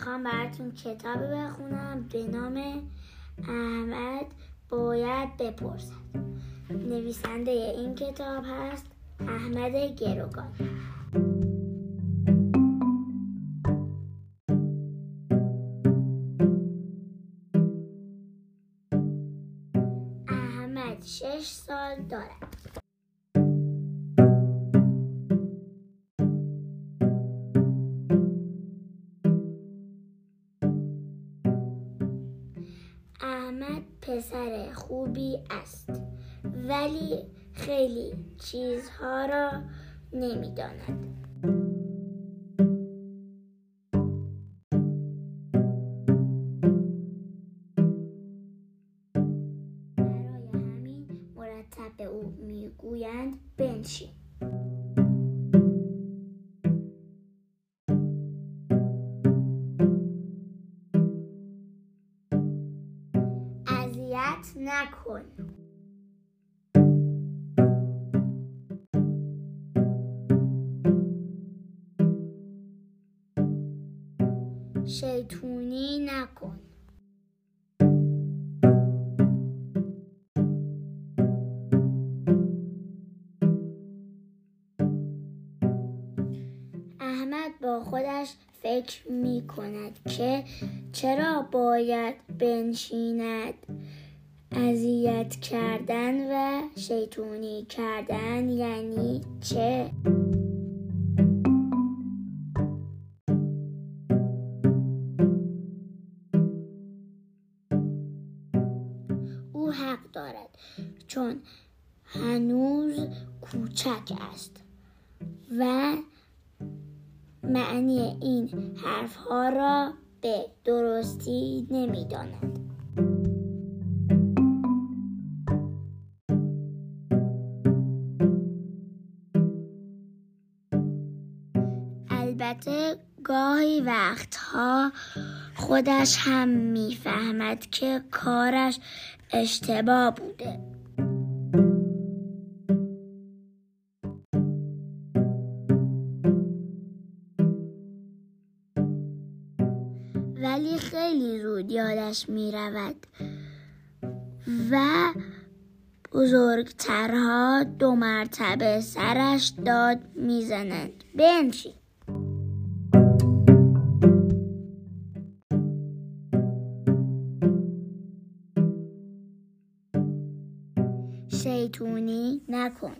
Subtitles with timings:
[0.00, 2.82] می‌خوام براتون کتابی بخونم به نام
[3.48, 4.26] احمد
[4.68, 5.92] باید بپرسد.
[6.70, 8.86] نویسنده این کتاب هست
[9.20, 10.52] احمد گروگان.
[20.28, 22.49] احمد شش سال دارد.
[34.10, 35.90] پسر خوبی است.
[36.44, 39.50] ولی خیلی چیزها را
[40.12, 41.06] نمی‌داند.
[49.96, 54.19] برای همین مرتب به او می‌گویند بنشین.
[64.80, 65.22] نکن.
[74.86, 76.58] شیطونی نکن.
[87.00, 90.44] احمد با خودش فکر می کند که
[90.92, 93.54] چرا باید بنشیند.
[94.52, 99.90] اذیت کردن و شیطونی کردن یعنی چه؟
[109.52, 110.58] او حق دارد
[111.06, 111.40] چون
[112.04, 113.08] هنوز
[113.40, 114.56] کوچک است
[115.58, 115.96] و
[117.42, 122.59] معنی این حرفها را به درستی نمی‌داند
[132.40, 134.92] البته گاهی وقتها
[135.54, 138.80] خودش هم می‌فهمد که کارش
[139.32, 140.60] اشتباه بوده.
[150.42, 153.06] ولی خیلی زود یادش می رود
[154.70, 154.80] و
[156.12, 161.04] بزرگترها دو مرتبه سرش داد می‌زنند.
[161.14, 161.79] بنشین.
[171.42, 172.96] شیطونی نکن.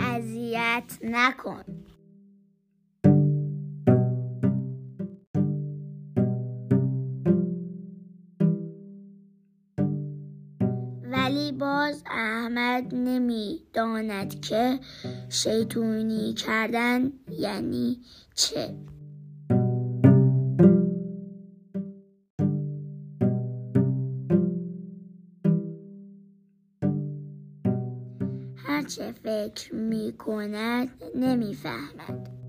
[0.00, 1.64] اذیت نکن.
[11.12, 14.80] ولی باز احمد نمی‌داند که
[15.30, 18.00] شیطونی کردن یعنی
[18.34, 18.74] چه؟
[28.56, 32.00] هرچه فکر می کند نمی‌فهمد.
[32.00, 32.39] بزرگترها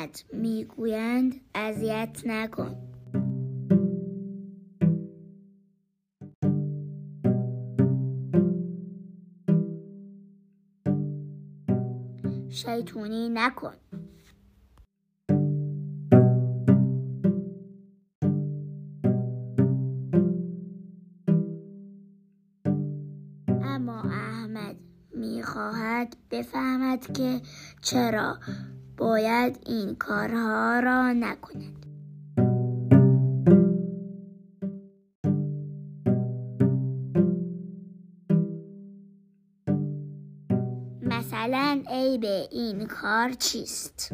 [0.00, 2.76] فقط می‌گویند اذیت نکن.
[12.48, 13.74] شیطونی نکن.
[23.62, 24.76] اما احمد
[25.14, 27.40] می‌خواهد بفهمد که
[27.82, 28.38] چرا
[29.00, 31.86] باید این کارها را نکند.
[41.02, 44.12] مثلا عیب این کار چیست؟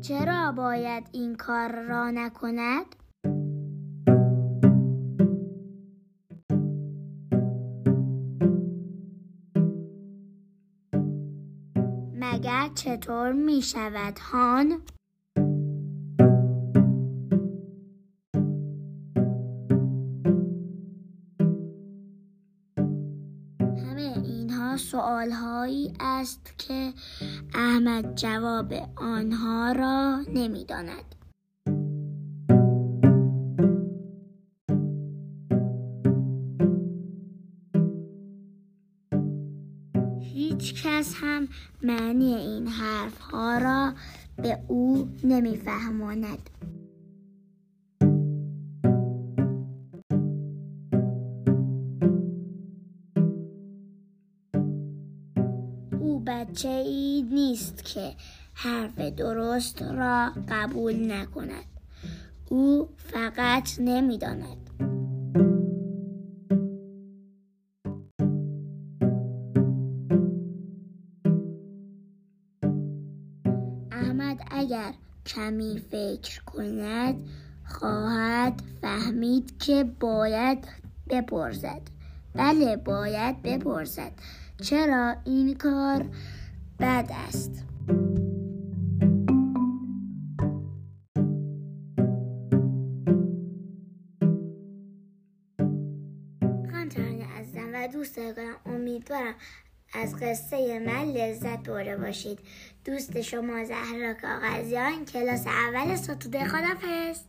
[0.00, 3.05] چرا باید این کار را نکند؟
[12.32, 14.82] مگر چطور می شود هان؟
[23.58, 26.92] همه اینها سوال هایی است که
[27.54, 31.15] احمد جواب آنها را نمی‌داند.
[40.60, 41.48] هیچ کس هم
[41.82, 43.92] معنی این حرف ها را
[44.36, 46.50] به او نمیفهماند.
[56.00, 58.14] او بچه ای نیست که
[58.54, 61.64] حرف درست را قبول نکند.
[62.48, 64.95] او فقط نمی‌داند.
[74.06, 74.94] احمد اگر
[75.26, 77.28] کمی فکر کند
[77.64, 80.68] خواهد فهمید که باید
[81.10, 81.82] بپرسد.
[82.34, 84.12] بله باید بپرسد.
[84.62, 86.06] چرا این کار
[86.80, 87.64] بد است؟
[97.92, 99.34] دوست دارم امیدوارم
[99.92, 102.38] از قصه من لذت برده باشید.
[102.84, 107.20] دوست شما زهرا کاغذیان کلاس اول ستوده خدافظ